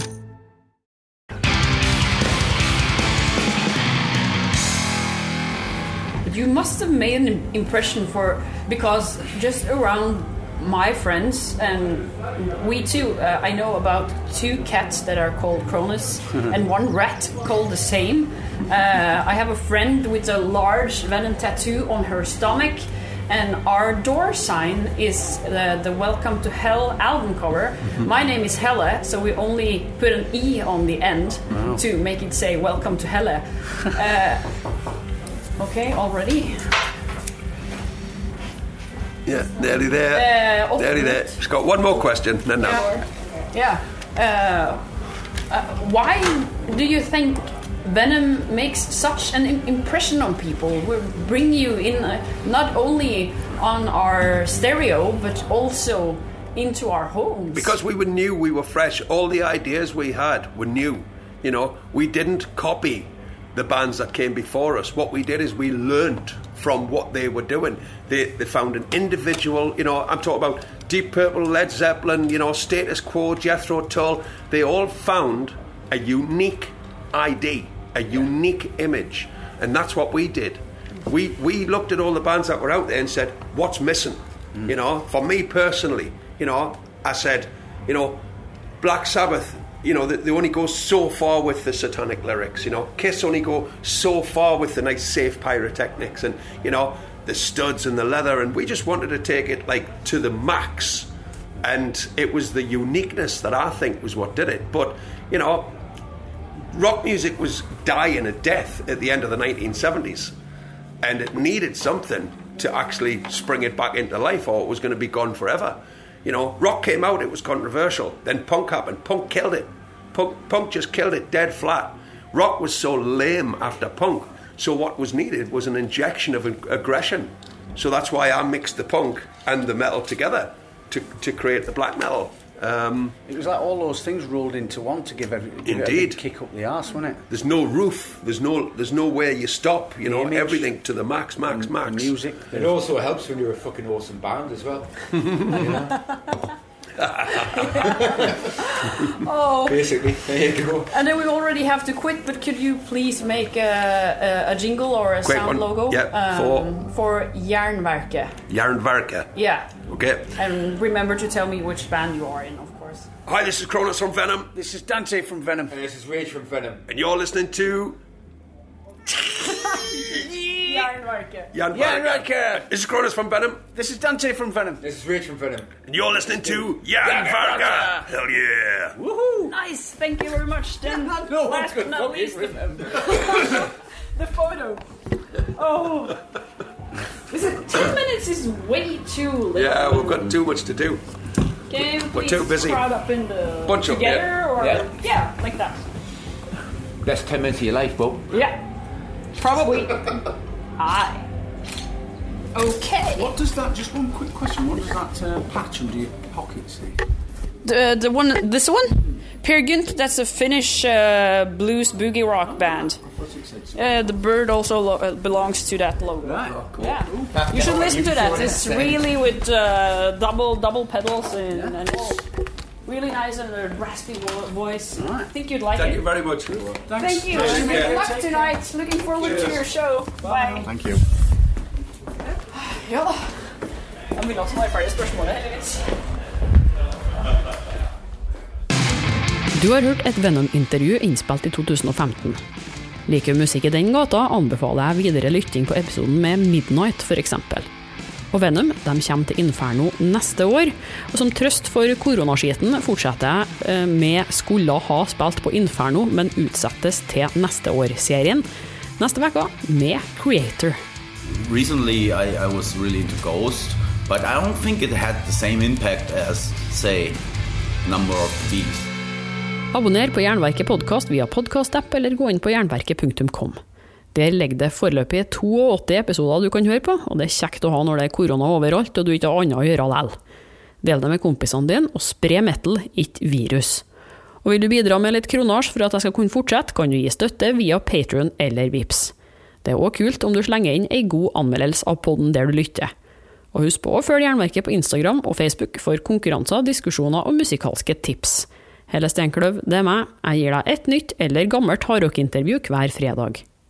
You 6.33 6.47
must 6.47 6.79
have 6.79 6.91
made 6.91 7.21
an 7.21 7.49
impression 7.53 8.07
for 8.07 8.41
because 8.69 9.19
just 9.39 9.65
around 9.67 10.23
my 10.61 10.93
friends 10.93 11.57
and 11.59 12.09
we 12.65 12.83
too, 12.83 13.19
uh, 13.19 13.41
I 13.43 13.51
know 13.51 13.75
about 13.75 14.11
two 14.33 14.57
cats 14.63 15.01
that 15.01 15.17
are 15.17 15.31
called 15.39 15.67
Cronos 15.67 16.21
and 16.33 16.69
one 16.69 16.93
rat 16.93 17.29
called 17.43 17.69
the 17.69 17.77
same. 17.77 18.31
Uh, 18.69 19.23
I 19.25 19.33
have 19.33 19.49
a 19.49 19.55
friend 19.55 20.09
with 20.09 20.29
a 20.29 20.37
large 20.37 21.03
venom 21.03 21.35
tattoo 21.35 21.89
on 21.89 22.05
her 22.05 22.23
stomach. 22.23 22.79
And 23.29 23.55
our 23.65 23.95
door 23.95 24.33
sign 24.33 24.87
is 24.97 25.37
the, 25.39 25.79
the 25.81 25.91
Welcome 25.93 26.41
to 26.41 26.49
Hell 26.49 26.97
album 26.99 27.33
cover. 27.39 27.77
My 27.99 28.23
name 28.23 28.43
is 28.43 28.57
Helle, 28.57 29.03
so 29.05 29.21
we 29.21 29.31
only 29.33 29.87
put 29.99 30.11
an 30.11 30.25
E 30.33 30.59
on 30.59 30.85
the 30.85 31.01
end 31.01 31.39
to 31.79 31.97
make 31.97 32.21
it 32.23 32.33
say 32.33 32.57
Welcome 32.57 32.97
to 32.97 33.07
Helle. 33.07 33.41
Uh, 33.85 35.00
Okay, 35.61 35.93
already. 35.93 36.55
Yeah, 39.25 39.47
nearly 39.59 39.87
there. 39.87 40.69
Uh, 40.71 40.77
nearly 40.77 41.01
there. 41.01 41.21
optimist. 41.21 41.37
It's 41.37 41.47
got 41.47 41.65
one 41.65 41.81
more 41.83 41.99
question, 41.99 42.37
then 42.39 42.61
now. 42.61 43.05
Yeah. 43.53 43.79
Uh, 44.17 44.77
uh, 45.51 45.61
why 45.91 46.19
do 46.75 46.83
you 46.83 46.99
think 46.99 47.37
Venom 47.85 48.55
makes 48.55 48.79
such 48.79 49.33
an 49.33 49.45
impression 49.67 50.21
on 50.21 50.33
people? 50.35 50.79
We 50.81 50.97
bring 51.27 51.53
you 51.53 51.75
in 51.75 52.03
uh, 52.03 52.25
not 52.47 52.75
only 52.75 53.31
on 53.59 53.87
our 53.87 54.47
stereo, 54.47 55.11
but 55.21 55.49
also 55.51 56.17
into 56.55 56.89
our 56.89 57.05
homes. 57.05 57.53
Because 57.53 57.83
we 57.83 57.93
were 57.93 58.05
new, 58.05 58.33
we 58.33 58.51
were 58.51 58.63
fresh. 58.63 59.01
All 59.09 59.27
the 59.27 59.43
ideas 59.43 59.93
we 59.93 60.13
had 60.13 60.55
were 60.57 60.65
new. 60.65 61.03
You 61.43 61.51
know, 61.51 61.77
we 61.93 62.07
didn't 62.07 62.55
copy 62.55 63.05
the 63.55 63.63
bands 63.63 63.97
that 63.97 64.13
came 64.13 64.33
before 64.33 64.77
us. 64.77 64.95
What 64.95 65.11
we 65.11 65.23
did 65.23 65.41
is 65.41 65.53
we 65.53 65.71
learnt 65.71 66.31
from 66.55 66.89
what 66.89 67.13
they 67.13 67.27
were 67.27 67.41
doing. 67.41 67.77
They, 68.09 68.25
they 68.25 68.45
found 68.45 68.75
an 68.75 68.85
individual, 68.91 69.75
you 69.77 69.83
know, 69.83 70.03
I'm 70.03 70.21
talking 70.21 70.43
about 70.43 70.65
Deep 70.87 71.11
Purple, 71.11 71.43
Led 71.43 71.71
Zeppelin, 71.71 72.29
you 72.29 72.37
know, 72.37 72.53
Status 72.53 73.01
Quo, 73.01 73.35
Jethro 73.35 73.81
Tull. 73.87 74.23
They 74.49 74.63
all 74.63 74.87
found 74.87 75.53
a 75.91 75.97
unique 75.97 76.69
ID, 77.13 77.67
a 77.95 78.03
unique 78.03 78.71
image. 78.77 79.27
And 79.59 79.75
that's 79.75 79.95
what 79.95 80.13
we 80.13 80.27
did. 80.27 80.57
We, 81.05 81.29
we 81.29 81.65
looked 81.65 81.91
at 81.91 81.99
all 81.99 82.13
the 82.13 82.21
bands 82.21 82.47
that 82.47 82.61
were 82.61 82.71
out 82.71 82.87
there 82.87 82.99
and 82.99 83.09
said, 83.09 83.29
what's 83.55 83.79
missing? 83.79 84.15
Mm. 84.53 84.69
You 84.69 84.75
know, 84.75 84.99
for 84.99 85.25
me 85.25 85.43
personally, 85.43 86.11
you 86.39 86.45
know, 86.45 86.77
I 87.03 87.13
said, 87.13 87.47
you 87.87 87.93
know, 87.93 88.19
Black 88.81 89.05
Sabbath, 89.05 89.55
you 89.83 89.93
know, 89.93 90.05
they, 90.05 90.29
only 90.31 90.49
go 90.49 90.67
so 90.67 91.09
far 91.09 91.41
with 91.41 91.65
the 91.65 91.73
satanic 91.73 92.23
lyrics. 92.23 92.65
You 92.65 92.71
know, 92.71 92.89
Kiss 92.97 93.23
only 93.23 93.41
go 93.41 93.69
so 93.81 94.21
far 94.21 94.57
with 94.57 94.75
the 94.75 94.81
nice, 94.81 95.03
safe 95.03 95.39
pyrotechnics, 95.39 96.23
and 96.23 96.37
you 96.63 96.71
know, 96.71 96.95
the 97.25 97.33
studs 97.33 97.85
and 97.85 97.97
the 97.97 98.03
leather. 98.03 98.41
And 98.41 98.53
we 98.53 98.65
just 98.65 98.85
wanted 98.85 99.07
to 99.07 99.19
take 99.19 99.49
it 99.49 99.67
like 99.67 100.03
to 100.05 100.19
the 100.19 100.29
max. 100.29 101.11
And 101.63 102.07
it 102.17 102.33
was 102.33 102.53
the 102.53 102.63
uniqueness 102.63 103.41
that 103.41 103.53
I 103.53 103.69
think 103.69 104.01
was 104.01 104.15
what 104.15 104.35
did 104.35 104.49
it. 104.49 104.71
But 104.71 104.95
you 105.31 105.39
know, 105.39 105.71
rock 106.73 107.03
music 107.03 107.39
was 107.39 107.63
dying 107.85 108.25
a 108.27 108.31
death 108.31 108.87
at 108.87 108.99
the 108.99 109.09
end 109.11 109.23
of 109.23 109.29
the 109.29 109.37
1970s, 109.37 110.31
and 111.01 111.21
it 111.21 111.35
needed 111.35 111.75
something 111.75 112.31
to 112.59 112.73
actually 112.73 113.23
spring 113.25 113.63
it 113.63 113.75
back 113.75 113.95
into 113.95 114.17
life, 114.19 114.47
or 114.47 114.61
it 114.61 114.67
was 114.67 114.79
going 114.79 114.91
to 114.91 114.99
be 114.99 115.07
gone 115.07 115.33
forever. 115.33 115.81
You 116.23 116.31
know, 116.31 116.51
rock 116.59 116.83
came 116.83 117.03
out, 117.03 117.21
it 117.21 117.31
was 117.31 117.41
controversial. 117.41 118.15
Then 118.23 118.43
punk 118.43 118.69
happened, 118.69 119.03
punk 119.03 119.29
killed 119.29 119.53
it. 119.53 119.67
Punk, 120.13 120.37
punk 120.49 120.71
just 120.71 120.93
killed 120.93 121.13
it 121.13 121.31
dead 121.31 121.53
flat. 121.53 121.95
Rock 122.33 122.59
was 122.59 122.75
so 122.75 122.95
lame 122.95 123.55
after 123.59 123.89
punk, 123.89 124.23
so 124.57 124.75
what 124.75 124.99
was 124.99 125.13
needed 125.13 125.51
was 125.51 125.67
an 125.67 125.75
injection 125.75 126.35
of 126.35 126.45
aggression. 126.45 127.29
So 127.75 127.89
that's 127.89 128.11
why 128.11 128.31
I 128.31 128.43
mixed 128.43 128.77
the 128.77 128.83
punk 128.83 129.23
and 129.45 129.65
the 129.65 129.73
metal 129.73 130.01
together 130.01 130.53
to, 130.91 130.99
to 130.99 131.31
create 131.31 131.65
the 131.65 131.71
black 131.71 131.97
metal. 131.97 132.31
Um, 132.61 133.11
it 133.27 133.35
was 133.35 133.47
like 133.47 133.59
all 133.59 133.79
those 133.79 134.03
things 134.03 134.23
rolled 134.25 134.55
into 134.55 134.81
one 134.81 135.03
to 135.05 135.13
give 135.15 135.33
every 135.33 135.49
give 135.63 135.79
it 135.79 135.89
Indeed. 135.89 136.17
kick 136.17 136.41
up 136.41 136.53
the 136.53 136.63
arse, 136.65 136.93
wasn't 136.93 137.17
it? 137.17 137.23
there's 137.29 137.43
no 137.43 137.63
roof. 137.65 138.21
There's 138.23 138.39
no. 138.39 138.69
There's 138.69 138.91
no 138.93 139.01
nowhere 139.01 139.31
you 139.31 139.47
stop. 139.47 139.97
You 139.99 140.09
know 140.09 140.21
image. 140.21 140.33
everything 140.35 140.81
to 140.83 140.93
the 140.93 141.03
max, 141.03 141.39
max, 141.39 141.65
The 141.65 141.73
max. 141.73 141.95
music. 141.95 142.35
It 142.53 142.63
also 142.63 142.99
helps 142.99 143.27
when 143.29 143.39
you're 143.39 143.51
a 143.51 143.55
fucking 143.55 143.87
awesome 143.89 144.19
band 144.19 144.51
as 144.51 144.63
well. 144.63 144.87
oh, 149.27 149.67
Basically, 149.69 150.13
there 150.27 150.55
you 150.55 150.65
go. 150.65 150.85
and 150.95 151.07
then 151.07 151.17
we 151.17 151.25
already 151.25 151.63
have 151.63 151.83
to 151.85 151.93
quit. 151.93 152.25
But 152.25 152.41
could 152.41 152.57
you 152.57 152.77
please 152.87 153.21
make 153.23 153.55
a, 153.57 154.45
a, 154.49 154.51
a 154.51 154.55
jingle 154.55 154.93
or 154.93 155.13
a 155.13 155.21
Great 155.23 155.37
sound 155.37 155.47
one. 155.47 155.57
logo 155.59 155.91
Yeah, 155.91 156.03
um, 156.11 156.89
for 156.93 157.31
Järnverket? 157.35 158.29
Jarnverka. 158.49 159.27
Yeah, 159.35 159.69
Okay. 159.91 160.25
and 160.39 160.79
remember 160.81 161.15
to 161.15 161.27
tell 161.27 161.47
me 161.47 161.61
which 161.61 161.89
band 161.89 162.15
you 162.15 162.25
are 162.27 162.43
in, 162.43 162.57
of 162.59 162.79
course. 162.79 163.07
Hi, 163.27 163.43
this 163.43 163.59
is 163.61 163.65
Cronos 163.67 163.99
from 163.99 164.13
Venom, 164.13 164.49
This 164.55 164.73
is 164.73 164.81
Dante 164.81 165.21
from 165.21 165.41
Venom. 165.41 165.67
And 165.71 165.79
this 165.81 165.95
is 165.95 166.07
Rage 166.07 166.29
from 166.29 166.43
Venom. 166.43 166.83
and 166.89 166.99
you're 166.99 167.17
listening 167.17 167.49
to 167.51 167.97
Järnverket. 170.81 171.45
Jarnverka. 171.53 171.85
Järnverka. 171.91 172.61
This 172.69 172.79
is 172.79 172.85
Cronos 172.85 173.13
from 173.13 173.29
Venom, 173.29 173.55
This 173.75 173.89
is 173.91 173.97
Dante 173.97 174.33
from 174.33 174.51
Venom. 174.53 174.77
This 174.81 174.95
is 174.97 175.07
Rich 175.07 175.25
from 175.27 175.37
Venom. 175.37 175.59
and 175.87 175.95
you're 175.95 176.13
listening 176.13 176.41
to 176.41 176.81
Jarnverka. 176.83 178.05
Hell 178.07 178.29
yeah! 178.29 178.93
Woohoo! 178.97 179.49
Nice, 179.49 179.91
thank 179.99 180.23
you 180.23 180.29
very 180.29 180.47
much. 180.47 180.81
Dan. 180.81 181.05
No 181.29 181.41
one 181.43 181.51
last 181.51 181.75
but 181.75 181.87
not 181.89 182.11
least, 182.11 182.35
the, 182.35 182.47
remember. 182.47 182.83
the 184.17 184.27
photo. 184.27 184.75
Oh, 185.59 186.17
is 187.33 187.43
it 187.43 187.67
ten 187.69 187.95
minutes? 187.95 188.27
Is 188.27 188.47
way 188.67 188.97
too 189.07 189.31
little. 189.31 189.61
Yeah, 189.61 189.89
we've 189.95 190.07
got 190.07 190.29
too 190.31 190.45
much 190.45 190.63
to 190.63 190.73
do. 190.73 190.99
Can 191.69 192.11
we're 192.13 192.27
too 192.27 192.43
busy. 192.43 192.69
crowd 192.69 192.91
up 192.91 193.09
in 193.09 193.27
the 193.29 193.63
Bunch 193.67 193.89
up, 193.89 193.95
together 193.97 194.17
yeah. 194.17 194.49
or 194.49 194.65
Yeah. 195.03 195.33
like 195.41 195.57
that? 195.57 195.73
Best 197.05 197.27
10 197.27 197.41
minutes 197.41 197.59
of 197.59 197.63
your 197.63 197.73
life, 197.75 197.95
Bob. 197.97 198.19
Yeah, 198.33 198.59
probably. 199.37 199.87
Aye. 200.81 201.27
Okay. 202.55 203.15
What 203.21 203.37
does 203.37 203.53
that? 203.55 203.75
Just 203.75 203.93
one 203.93 204.11
quick 204.11 204.33
question. 204.33 204.67
What 204.67 204.77
does 204.79 204.89
that 204.89 205.23
uh, 205.23 205.39
patch 205.53 205.81
under 205.81 205.97
your 205.97 206.09
pocket 206.33 206.69
say? 206.69 206.91
The 207.65 207.95
the 207.99 208.09
one, 208.11 208.49
this 208.49 208.67
one, 208.67 209.21
Peer 209.43 209.61
Günt. 209.61 209.95
That's 209.95 210.17
a 210.19 210.25
Finnish 210.25 210.83
uh, 210.83 211.45
blues 211.45 211.93
boogie 211.93 212.25
rock 212.27 212.57
band. 212.57 212.97
Uh, 213.79 214.01
the 214.01 214.13
bird 214.13 214.49
also 214.49 214.79
lo- 214.79 214.97
uh, 214.97 215.13
belongs 215.13 215.69
to 215.69 215.77
that 215.77 216.01
logo. 216.01 216.27
Right. 216.27 216.51
Yeah, 216.81 217.05
you 217.53 217.61
should 217.61 217.77
listen 217.77 218.03
to 218.03 218.15
that. 218.15 218.41
It's 218.41 218.67
really 218.67 219.15
with 219.15 219.47
uh, 219.47 220.11
double 220.17 220.55
double 220.55 220.85
pedals 220.85 221.33
and, 221.35 221.75
and 221.75 221.95
all. 221.95 222.11
Really 222.91 223.11
nice 223.11 223.37
and 223.43 223.53
a 223.55 223.69
raspy 223.79 224.13
vo- 224.13 224.47
voice. 224.63 224.87
I 224.99 225.23
think 225.33 225.49
you'd 225.51 225.61
like 225.69 225.77
Thank 225.79 225.93
it. 225.93 225.97
you 225.99 226.03
very 226.03 226.21
much. 226.21 226.43
Thank 226.89 227.25
you. 227.25 227.39
Care. 227.39 227.87
Good 227.87 227.95
luck 227.95 228.19
tonight. 228.19 228.63
Looking 228.75 228.99
forward 229.07 229.37
to 229.43 229.47
your 229.55 229.63
show. 229.63 230.05
Bye. 230.21 230.61
Thank 230.65 230.83
you. 230.85 230.97
Ja 232.91 233.03
da. 233.07 233.13
Jeg 234.15 234.27
vil 234.27 234.39
også 234.39 234.55
ferdig 234.73 234.91
spørsmålet, 234.91 235.33
heldigvis. 235.35 235.69
Du 239.63 239.69
har 239.71 239.81
hørt 239.85 240.01
et 240.09 240.17
Venom-intervju 240.23 240.97
innspilt 241.05 241.45
i 241.47 241.49
2015. 241.55 242.35
Liker 243.07 243.33
du 243.33 243.39
musikk 243.45 243.65
i 243.69 243.71
den 243.73 243.93
gata, 243.95 244.25
anbefaler 244.35 244.91
jeg 244.91 245.05
videre 245.05 245.31
lytting 245.31 245.67
på 245.69 245.77
episoden 245.79 246.19
med 246.21 246.43
Midnight, 246.51 247.01
f.eks. 247.07 247.33
Og 248.31 248.41
Venom 248.43 248.71
de 248.71 248.93
kommer 249.03 249.27
til 249.27 249.41
Inferno 249.43 249.89
neste 249.99 250.47
år, 250.47 250.71
og 251.11 251.17
som 251.19 251.31
trøst 251.35 251.67
for 251.71 251.89
koronaskiten 251.99 252.77
fortsetter 252.83 253.41
jeg 253.41 253.57
eh, 253.67 253.87
med 253.89 254.31
Skulle 254.31 254.77
ha 254.87 255.01
spilt 255.11 255.43
på 255.43 255.53
Inferno, 255.57 256.05
men 256.07 256.31
utsettes 256.39 257.03
til 257.11 257.27
neste 257.35 257.75
år-serien. 257.75 258.45
Neste 259.01 259.23
uke 259.23 259.49
med 259.67 259.99
Creator. 260.21 260.77
recently 261.49 262.11
I, 262.11 262.35
I 262.35 262.47
was 262.47 262.77
really 262.77 263.01
into 263.01 263.15
Ghost, 263.23 263.75
but 264.07 264.21
I 264.21 264.33
don't 264.33 264.57
think 264.63 264.81
it 264.81 264.91
had 264.91 265.15
the 265.25 265.31
same 265.31 265.61
impact 265.61 266.11
as, 266.11 266.53
say, 266.71 267.13
Number 267.89 268.13
of 268.13 268.31
Bees. 268.51 268.87
Abonner 269.73 270.07
på 270.07 270.21
Jernverket 270.21 270.67
podkast 270.67 271.09
via 271.11 271.25
podkastapp 271.27 271.93
eller 271.93 272.15
gå 272.15 272.29
inn 272.29 272.39
på 272.39 272.51
jernverket.kom. 272.51 273.55
Der 274.17 274.33
ligger 274.35 274.59
det 274.65 274.73
foreløpig 274.75 275.23
82 275.31 275.95
episoder 276.01 276.43
du 276.43 276.51
kan 276.51 276.67
høre 276.67 276.83
på, 276.83 276.97
og 277.07 277.19
det 277.19 277.29
er 277.29 277.37
kjekt 277.37 277.63
å 277.63 277.71
ha 277.71 277.83
når 277.87 278.01
det 278.01 278.07
er 278.09 278.15
korona 278.17 278.49
overalt 278.57 278.97
og 278.99 279.07
du 279.07 279.13
ikke 279.15 279.31
har 279.31 279.45
annet 279.45 279.59
å 279.61 279.63
gjøre 279.63 279.87
likevel. 279.87 280.11
Del 280.81 281.01
det 281.03 281.11
med 281.13 281.21
kompisene 281.21 281.69
dine, 281.69 281.89
og 281.93 282.03
spre 282.03 282.41
metal, 282.43 282.79
ikke 282.97 283.29
virus. 283.29 283.83
Og 284.41 284.55
vil 284.55 284.63
du 284.63 284.69
bidra 284.71 284.97
med 284.99 285.13
litt 285.13 285.29
kronasj 285.29 285.69
for 285.71 285.85
at 285.85 285.95
jeg 285.95 286.07
skal 286.07 286.15
kunne 286.17 286.33
fortsette, 286.33 286.73
kan 286.75 286.89
du 286.89 286.97
gi 286.97 287.11
støtte 287.13 287.51
via 287.59 287.77
Patron 287.79 288.33
eller 288.41 288.71
Vips. 288.73 289.11
Det 289.61 289.75
er 289.75 289.81
òg 289.81 289.99
kult 289.99 290.25
om 290.25 290.33
du 290.33 290.41
slenger 290.41 290.73
inn 290.73 290.89
ei 290.89 291.03
god 291.05 291.37
anmeldelse 291.37 291.85
av 291.89 292.01
podden 292.05 292.33
der 292.33 292.49
du 292.49 292.57
lytter. 292.57 292.95
Og 293.53 293.67
husk 293.67 293.83
på 293.85 293.93
å 293.93 294.01
følge 294.01 294.25
Jernverket 294.25 294.65
på 294.65 294.73
Instagram 294.73 295.21
og 295.27 295.37
Facebook 295.37 295.77
for 295.83 296.01
konkurranser, 296.07 296.65
diskusjoner 296.65 297.27
og 297.27 297.37
musikalske 297.37 297.97
tips. 298.01 298.45
Helle 298.91 299.11
Steinkløv, 299.11 299.61
det 299.69 299.77
er 299.79 299.87
meg. 299.87 300.09
Jeg 300.25 300.41
gir 300.41 300.57
deg 300.57 300.73
et 300.73 300.91
nytt 300.91 301.15
eller 301.21 301.51
gammelt 301.51 301.85
hardrockintervju 301.87 302.63
hver 302.67 302.95
fredag. 302.95 303.43